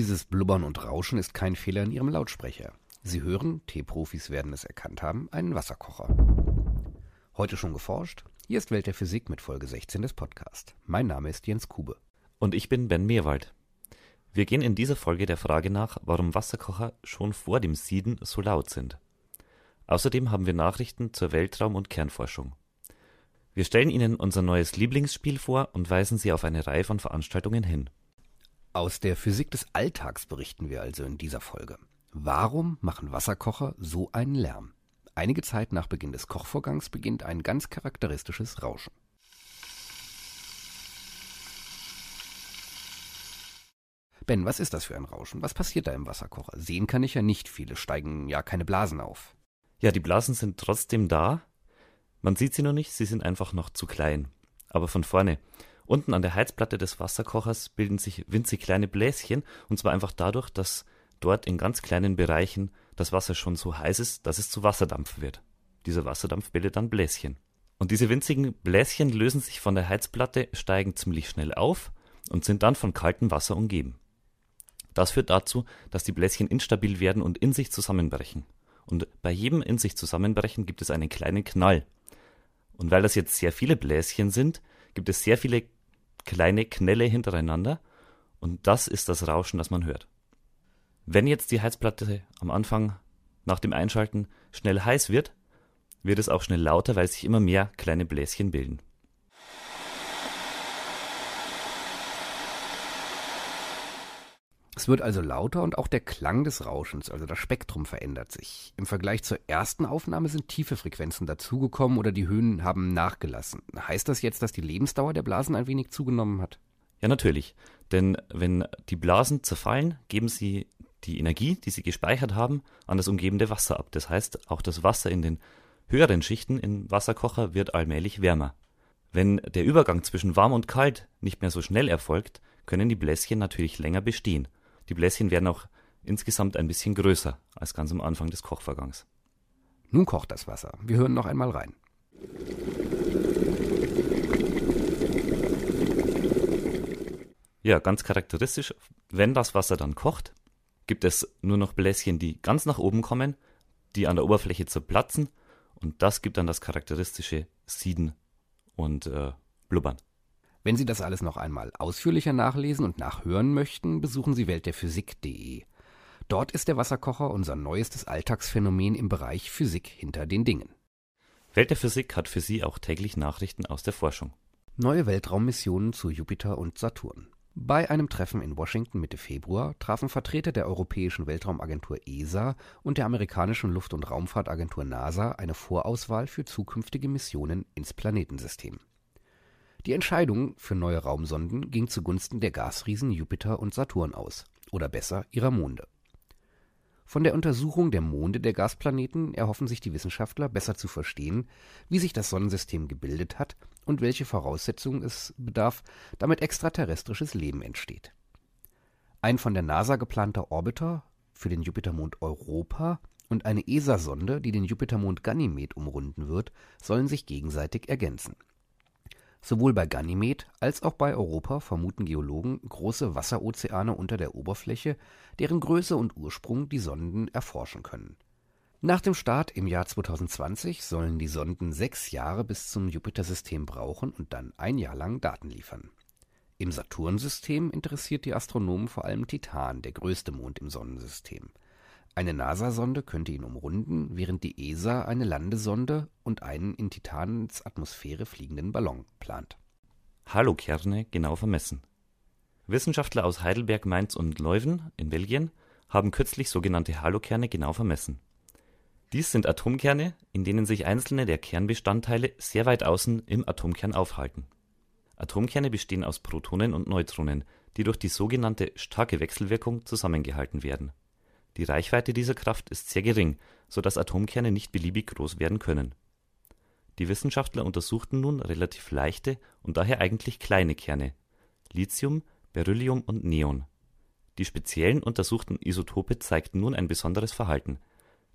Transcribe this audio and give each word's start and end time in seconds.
Dieses 0.00 0.24
Blubbern 0.24 0.64
und 0.64 0.82
Rauschen 0.82 1.18
ist 1.18 1.34
kein 1.34 1.54
Fehler 1.54 1.82
in 1.82 1.92
Ihrem 1.92 2.08
Lautsprecher. 2.08 2.72
Sie 3.02 3.20
hören, 3.20 3.60
Teeprofis 3.66 4.30
werden 4.30 4.54
es 4.54 4.64
erkannt 4.64 5.02
haben, 5.02 5.28
einen 5.30 5.54
Wasserkocher. 5.54 6.16
Heute 7.36 7.58
schon 7.58 7.74
geforscht? 7.74 8.24
Hier 8.46 8.56
ist 8.56 8.70
Welt 8.70 8.86
der 8.86 8.94
Physik 8.94 9.28
mit 9.28 9.42
Folge 9.42 9.66
16 9.66 10.00
des 10.00 10.14
Podcasts. 10.14 10.74
Mein 10.86 11.06
Name 11.06 11.28
ist 11.28 11.46
Jens 11.46 11.68
Kube. 11.68 11.98
Und 12.38 12.54
ich 12.54 12.70
bin 12.70 12.88
Ben 12.88 13.04
Meerwald. 13.04 13.52
Wir 14.32 14.46
gehen 14.46 14.62
in 14.62 14.74
dieser 14.74 14.96
Folge 14.96 15.26
der 15.26 15.36
Frage 15.36 15.68
nach, 15.68 15.98
warum 16.00 16.34
Wasserkocher 16.34 16.94
schon 17.04 17.34
vor 17.34 17.60
dem 17.60 17.74
Sieden 17.74 18.18
so 18.22 18.40
laut 18.40 18.70
sind. 18.70 18.96
Außerdem 19.86 20.30
haben 20.30 20.46
wir 20.46 20.54
Nachrichten 20.54 21.12
zur 21.12 21.32
Weltraum- 21.32 21.76
und 21.76 21.90
Kernforschung. 21.90 22.54
Wir 23.52 23.66
stellen 23.66 23.90
Ihnen 23.90 24.16
unser 24.16 24.40
neues 24.40 24.78
Lieblingsspiel 24.78 25.38
vor 25.38 25.68
und 25.74 25.90
weisen 25.90 26.16
Sie 26.16 26.32
auf 26.32 26.44
eine 26.44 26.66
Reihe 26.66 26.84
von 26.84 27.00
Veranstaltungen 27.00 27.64
hin. 27.64 27.90
Aus 28.72 29.00
der 29.00 29.16
Physik 29.16 29.50
des 29.50 29.66
Alltags 29.72 30.26
berichten 30.26 30.70
wir 30.70 30.80
also 30.80 31.02
in 31.02 31.18
dieser 31.18 31.40
Folge. 31.40 31.76
Warum 32.12 32.78
machen 32.80 33.10
Wasserkocher 33.10 33.74
so 33.78 34.10
einen 34.12 34.36
Lärm? 34.36 34.74
Einige 35.16 35.42
Zeit 35.42 35.72
nach 35.72 35.88
Beginn 35.88 36.12
des 36.12 36.28
Kochvorgangs 36.28 36.88
beginnt 36.88 37.24
ein 37.24 37.42
ganz 37.42 37.68
charakteristisches 37.68 38.62
Rauschen. 38.62 38.92
Ben, 44.24 44.44
was 44.44 44.60
ist 44.60 44.72
das 44.72 44.84
für 44.84 44.94
ein 44.94 45.04
Rauschen? 45.04 45.42
Was 45.42 45.52
passiert 45.52 45.88
da 45.88 45.92
im 45.92 46.06
Wasserkocher? 46.06 46.56
Sehen 46.56 46.86
kann 46.86 47.02
ich 47.02 47.14
ja 47.14 47.22
nicht 47.22 47.48
viele, 47.48 47.74
steigen 47.74 48.28
ja 48.28 48.40
keine 48.40 48.64
Blasen 48.64 49.00
auf. 49.00 49.34
Ja, 49.80 49.90
die 49.90 49.98
Blasen 49.98 50.34
sind 50.34 50.58
trotzdem 50.58 51.08
da. 51.08 51.42
Man 52.22 52.36
sieht 52.36 52.54
sie 52.54 52.62
noch 52.62 52.72
nicht, 52.72 52.92
sie 52.92 53.06
sind 53.06 53.24
einfach 53.24 53.52
noch 53.52 53.70
zu 53.70 53.88
klein. 53.88 54.28
Aber 54.68 54.86
von 54.86 55.02
vorne. 55.02 55.40
Unten 55.90 56.14
an 56.14 56.22
der 56.22 56.36
Heizplatte 56.36 56.78
des 56.78 57.00
Wasserkochers 57.00 57.68
bilden 57.68 57.98
sich 57.98 58.24
winzig 58.28 58.60
kleine 58.60 58.86
Bläschen, 58.86 59.42
und 59.68 59.76
zwar 59.76 59.90
einfach 59.90 60.12
dadurch, 60.12 60.48
dass 60.48 60.84
dort 61.18 61.46
in 61.46 61.58
ganz 61.58 61.82
kleinen 61.82 62.14
Bereichen 62.14 62.70
das 62.94 63.10
Wasser 63.10 63.34
schon 63.34 63.56
so 63.56 63.76
heiß 63.76 63.98
ist, 63.98 64.24
dass 64.24 64.38
es 64.38 64.52
zu 64.52 64.62
Wasserdampf 64.62 65.20
wird. 65.20 65.42
Dieser 65.86 66.04
Wasserdampf 66.04 66.52
bildet 66.52 66.76
dann 66.76 66.90
Bläschen. 66.90 67.38
Und 67.78 67.90
diese 67.90 68.08
winzigen 68.08 68.52
Bläschen 68.52 69.10
lösen 69.10 69.40
sich 69.40 69.58
von 69.58 69.74
der 69.74 69.88
Heizplatte, 69.88 70.48
steigen 70.52 70.94
ziemlich 70.94 71.28
schnell 71.28 71.52
auf 71.52 71.90
und 72.30 72.44
sind 72.44 72.62
dann 72.62 72.76
von 72.76 72.94
kaltem 72.94 73.32
Wasser 73.32 73.56
umgeben. 73.56 73.98
Das 74.94 75.10
führt 75.10 75.28
dazu, 75.28 75.64
dass 75.90 76.04
die 76.04 76.12
Bläschen 76.12 76.46
instabil 76.46 77.00
werden 77.00 77.20
und 77.20 77.36
in 77.38 77.52
sich 77.52 77.72
zusammenbrechen. 77.72 78.44
Und 78.86 79.08
bei 79.22 79.32
jedem 79.32 79.60
in 79.60 79.76
sich 79.76 79.96
zusammenbrechen 79.96 80.66
gibt 80.66 80.82
es 80.82 80.92
einen 80.92 81.08
kleinen 81.08 81.42
Knall. 81.42 81.84
Und 82.76 82.92
weil 82.92 83.02
das 83.02 83.16
jetzt 83.16 83.34
sehr 83.34 83.50
viele 83.50 83.74
Bläschen 83.74 84.30
sind, 84.30 84.62
gibt 84.94 85.08
es 85.08 85.24
sehr 85.24 85.36
viele 85.36 85.64
kleine 86.30 86.64
Knelle 86.64 87.06
hintereinander 87.06 87.80
und 88.38 88.64
das 88.68 88.86
ist 88.86 89.08
das 89.08 89.26
Rauschen, 89.26 89.58
das 89.58 89.70
man 89.70 89.84
hört. 89.84 90.06
Wenn 91.04 91.26
jetzt 91.26 91.50
die 91.50 91.60
Heizplatte 91.60 92.22
am 92.38 92.52
Anfang 92.52 92.94
nach 93.44 93.58
dem 93.58 93.72
Einschalten 93.72 94.28
schnell 94.52 94.80
heiß 94.80 95.10
wird, 95.10 95.32
wird 96.04 96.20
es 96.20 96.28
auch 96.28 96.42
schnell 96.42 96.60
lauter, 96.60 96.94
weil 96.94 97.08
sich 97.08 97.24
immer 97.24 97.40
mehr 97.40 97.72
kleine 97.76 98.06
Bläschen 98.06 98.52
bilden. 98.52 98.80
Es 104.80 104.88
wird 104.88 105.02
also 105.02 105.20
lauter 105.20 105.62
und 105.62 105.76
auch 105.76 105.88
der 105.88 106.00
Klang 106.00 106.42
des 106.42 106.64
Rauschens, 106.64 107.10
also 107.10 107.26
das 107.26 107.38
Spektrum 107.38 107.84
verändert 107.84 108.32
sich. 108.32 108.72
Im 108.78 108.86
Vergleich 108.86 109.22
zur 109.22 109.38
ersten 109.46 109.84
Aufnahme 109.84 110.30
sind 110.30 110.48
tiefe 110.48 110.74
Frequenzen 110.74 111.26
dazugekommen 111.26 111.98
oder 111.98 112.12
die 112.12 112.26
Höhen 112.26 112.64
haben 112.64 112.94
nachgelassen. 112.94 113.60
Heißt 113.76 114.08
das 114.08 114.22
jetzt, 114.22 114.40
dass 114.40 114.52
die 114.52 114.62
Lebensdauer 114.62 115.12
der 115.12 115.22
Blasen 115.22 115.54
ein 115.54 115.66
wenig 115.66 115.90
zugenommen 115.90 116.40
hat? 116.40 116.60
Ja, 117.02 117.08
natürlich. 117.08 117.54
Denn 117.92 118.16
wenn 118.32 118.66
die 118.88 118.96
Blasen 118.96 119.42
zerfallen, 119.42 119.98
geben 120.08 120.28
sie 120.28 120.66
die 121.04 121.18
Energie, 121.18 121.56
die 121.56 121.70
sie 121.70 121.82
gespeichert 121.82 122.34
haben, 122.34 122.62
an 122.86 122.96
das 122.96 123.08
umgebende 123.08 123.50
Wasser 123.50 123.78
ab. 123.78 123.88
Das 123.90 124.08
heißt, 124.08 124.50
auch 124.50 124.62
das 124.62 124.82
Wasser 124.82 125.10
in 125.10 125.20
den 125.20 125.40
höheren 125.88 126.22
Schichten 126.22 126.58
im 126.58 126.90
Wasserkocher 126.90 127.52
wird 127.52 127.74
allmählich 127.74 128.22
wärmer. 128.22 128.54
Wenn 129.12 129.42
der 129.44 129.64
Übergang 129.66 130.04
zwischen 130.04 130.36
warm 130.36 130.54
und 130.54 130.68
kalt 130.68 131.06
nicht 131.20 131.42
mehr 131.42 131.50
so 131.50 131.60
schnell 131.60 131.88
erfolgt, 131.88 132.40
können 132.64 132.88
die 132.88 132.96
Bläschen 132.96 133.38
natürlich 133.38 133.78
länger 133.78 134.00
bestehen. 134.00 134.48
Die 134.90 134.94
Bläschen 134.94 135.30
werden 135.30 135.46
auch 135.46 135.66
insgesamt 136.02 136.56
ein 136.56 136.66
bisschen 136.66 136.96
größer 136.96 137.38
als 137.54 137.74
ganz 137.74 137.92
am 137.92 138.00
Anfang 138.00 138.28
des 138.28 138.42
Kochvorgangs. 138.42 139.06
Nun 139.90 140.04
kocht 140.04 140.32
das 140.32 140.48
Wasser. 140.48 140.72
Wir 140.82 140.96
hören 140.96 141.14
noch 141.14 141.26
einmal 141.26 141.50
rein. 141.50 141.74
Ja, 147.62 147.78
ganz 147.78 148.02
charakteristisch, 148.02 148.74
wenn 149.10 149.32
das 149.32 149.54
Wasser 149.54 149.76
dann 149.76 149.94
kocht, 149.94 150.34
gibt 150.88 151.04
es 151.04 151.36
nur 151.40 151.56
noch 151.56 151.72
Bläschen, 151.72 152.18
die 152.18 152.42
ganz 152.42 152.66
nach 152.66 152.78
oben 152.78 153.00
kommen, 153.00 153.36
die 153.94 154.08
an 154.08 154.16
der 154.16 154.24
Oberfläche 154.24 154.66
zerplatzen 154.66 155.28
und 155.74 156.02
das 156.02 156.20
gibt 156.20 156.36
dann 156.36 156.48
das 156.48 156.60
charakteristische 156.60 157.46
Sieden 157.66 158.12
und 158.74 159.06
äh, 159.06 159.30
Blubbern. 159.68 159.98
Wenn 160.62 160.76
Sie 160.76 160.84
das 160.84 161.00
alles 161.00 161.22
noch 161.22 161.36
einmal 161.36 161.72
ausführlicher 161.78 162.32
nachlesen 162.34 162.84
und 162.84 162.98
nachhören 162.98 163.54
möchten, 163.54 164.00
besuchen 164.00 164.34
Sie 164.34 164.46
weltderphysik.de. 164.46 165.62
Dort 166.28 166.52
ist 166.52 166.68
der 166.68 166.76
Wasserkocher 166.76 167.30
unser 167.30 167.56
neuestes 167.56 168.04
Alltagsphänomen 168.04 168.94
im 168.94 169.08
Bereich 169.08 169.50
Physik 169.50 169.88
hinter 169.88 170.26
den 170.26 170.44
Dingen. 170.44 170.68
Welt 171.54 171.70
der 171.70 171.76
Physik 171.76 172.14
hat 172.14 172.28
für 172.28 172.40
Sie 172.40 172.62
auch 172.62 172.78
täglich 172.78 173.16
Nachrichten 173.16 173.66
aus 173.66 173.82
der 173.82 173.92
Forschung. 173.92 174.34
Neue 174.76 175.06
Weltraummissionen 175.06 175.92
zu 175.92 176.10
Jupiter 176.10 176.58
und 176.58 176.78
Saturn. 176.78 177.28
Bei 177.54 177.90
einem 177.90 178.08
Treffen 178.08 178.42
in 178.42 178.56
Washington 178.56 179.00
Mitte 179.00 179.16
Februar 179.16 179.76
trafen 179.80 180.08
Vertreter 180.08 180.52
der 180.52 180.66
Europäischen 180.66 181.26
Weltraumagentur 181.26 181.98
ESA 182.06 182.54
und 182.82 182.96
der 182.96 183.06
amerikanischen 183.06 183.72
Luft- 183.72 183.92
und 183.92 184.08
Raumfahrtagentur 184.08 184.84
NASA 184.84 185.32
eine 185.32 185.54
Vorauswahl 185.54 186.28
für 186.28 186.44
zukünftige 186.44 187.08
Missionen 187.08 187.66
ins 187.74 187.92
Planetensystem. 187.92 188.78
Die 189.86 189.94
Entscheidung 189.94 190.54
für 190.58 190.74
neue 190.74 190.98
Raumsonden 190.98 191.70
ging 191.70 191.88
zugunsten 191.88 192.40
der 192.40 192.50
Gasriesen 192.50 193.10
Jupiter 193.12 193.60
und 193.60 193.72
Saturn 193.72 194.14
aus, 194.14 194.44
oder 194.72 194.88
besser 194.88 195.24
ihrer 195.30 195.50
Monde. 195.50 195.88
Von 197.06 197.24
der 197.24 197.34
Untersuchung 197.34 197.90
der 197.90 198.02
Monde 198.02 198.40
der 198.40 198.52
Gasplaneten 198.52 199.32
erhoffen 199.34 199.66
sich 199.66 199.80
die 199.80 199.92
Wissenschaftler 199.94 200.48
besser 200.48 200.74
zu 200.74 200.86
verstehen, 200.86 201.48
wie 201.88 201.98
sich 201.98 202.12
das 202.12 202.30
Sonnensystem 202.30 202.88
gebildet 202.88 203.38
hat 203.38 203.56
und 203.86 204.00
welche 204.00 204.26
Voraussetzungen 204.26 205.02
es 205.02 205.34
bedarf, 205.38 205.82
damit 206.18 206.42
extraterrestrisches 206.42 207.34
Leben 207.34 207.62
entsteht. 207.62 208.12
Ein 209.22 209.38
von 209.38 209.54
der 209.54 209.62
NASA 209.62 209.96
geplanter 209.96 210.52
Orbiter 210.52 211.04
für 211.32 211.48
den 211.48 211.62
Jupitermond 211.62 212.20
Europa 212.20 213.00
und 213.28 213.46
eine 213.46 213.66
ESA-Sonde, 213.66 214.40
die 214.40 214.52
den 214.52 214.64
Jupitermond 214.64 215.24
Ganymed 215.24 215.76
umrunden 215.76 216.28
wird, 216.28 216.52
sollen 216.82 217.08
sich 217.08 217.26
gegenseitig 217.26 217.88
ergänzen 217.88 218.36
Sowohl 219.42 219.72
bei 219.72 219.86
Ganymed 219.86 220.46
als 220.60 220.82
auch 220.82 220.92
bei 220.92 221.14
Europa 221.14 221.60
vermuten 221.60 222.04
Geologen 222.04 222.60
große 222.68 223.14
Wasserozeane 223.14 223.94
unter 223.94 224.16
der 224.16 224.34
Oberfläche, 224.34 224.96
deren 225.38 225.60
Größe 225.60 225.96
und 225.96 226.16
Ursprung 226.16 226.68
die 226.68 226.78
Sonden 226.78 227.28
erforschen 227.28 227.82
können. 227.82 228.16
Nach 228.82 229.00
dem 229.00 229.14
Start 229.14 229.50
im 229.50 229.66
Jahr 229.66 229.86
2020 229.86 230.84
sollen 230.84 231.18
die 231.18 231.28
Sonden 231.28 231.72
sechs 231.72 232.10
Jahre 232.10 232.44
bis 232.44 232.70
zum 232.70 232.88
Jupitersystem 232.88 233.66
brauchen 233.66 234.10
und 234.10 234.32
dann 234.32 234.52
ein 234.56 234.78
Jahr 234.78 234.94
lang 234.94 235.20
Daten 235.20 235.50
liefern. 235.50 235.90
Im 236.58 236.72
Saturnsystem 236.72 237.70
interessiert 237.70 238.24
die 238.26 238.34
Astronomen 238.34 238.88
vor 238.88 239.04
allem 239.04 239.26
Titan, 239.26 239.82
der 239.82 239.92
größte 239.92 240.32
Mond 240.32 240.58
im 240.58 240.70
Sonnensystem 240.70 241.50
eine 242.14 242.34
NASA-Sonde 242.34 243.02
könnte 243.02 243.32
ihn 243.32 243.44
umrunden, 243.44 244.10
während 244.12 244.42
die 244.42 244.70
ESA 244.70 245.02
eine 245.02 245.24
Landesonde 245.24 246.08
und 246.24 246.42
einen 246.42 246.74
in 246.74 246.90
Titans 246.90 247.64
Atmosphäre 247.64 248.26
fliegenden 248.26 248.72
Ballon 248.72 249.04
plant. 249.20 249.56
Halokerne 250.26 251.06
genau 251.10 251.36
vermessen. 251.36 251.82
Wissenschaftler 252.66 253.24
aus 253.24 253.42
Heidelberg, 253.42 253.86
Mainz 253.86 254.16
und 254.16 254.38
Leuven 254.38 254.90
in 254.96 255.10
Belgien 255.10 255.50
haben 255.88 256.10
kürzlich 256.10 256.50
sogenannte 256.50 257.00
Halokerne 257.00 257.48
genau 257.48 257.72
vermessen. 257.72 258.20
Dies 259.12 259.32
sind 259.32 259.46
Atomkerne, 259.46 260.14
in 260.32 260.44
denen 260.44 260.66
sich 260.66 260.86
einzelne 260.86 261.26
der 261.26 261.38
Kernbestandteile 261.38 262.32
sehr 262.38 262.66
weit 262.66 262.84
außen 262.84 263.22
im 263.26 263.48
Atomkern 263.48 263.94
aufhalten. 263.94 264.46
Atomkerne 265.16 265.70
bestehen 265.70 266.04
aus 266.04 266.20
Protonen 266.20 266.74
und 266.74 266.88
Neutronen, 266.88 267.44
die 267.76 267.84
durch 267.84 267.98
die 267.98 268.08
sogenannte 268.08 268.72
starke 268.76 269.20
Wechselwirkung 269.20 269.84
zusammengehalten 269.84 270.62
werden 270.62 270.92
die 271.56 271.64
Reichweite 271.64 272.12
dieser 272.12 272.34
Kraft 272.34 272.70
ist 272.70 272.90
sehr 272.90 273.02
gering, 273.02 273.38
so 273.68 273.80
dass 273.80 273.98
Atomkerne 273.98 274.50
nicht 274.50 274.72
beliebig 274.72 275.08
groß 275.08 275.38
werden 275.38 275.58
können. 275.58 275.94
Die 276.98 277.08
Wissenschaftler 277.08 277.64
untersuchten 277.64 278.20
nun 278.20 278.40
relativ 278.40 278.90
leichte 278.90 279.38
und 279.62 279.76
daher 279.76 280.00
eigentlich 280.00 280.38
kleine 280.38 280.74
Kerne 280.74 281.14
(Lithium, 281.72 282.22
Beryllium 282.52 283.00
und 283.02 283.24
Neon). 283.24 283.64
Die 284.38 284.44
speziellen 284.44 285.02
untersuchten 285.02 285.58
Isotope 285.60 286.18
zeigten 286.18 286.60
nun 286.60 286.74
ein 286.74 286.88
besonderes 286.88 287.32
Verhalten: 287.32 287.78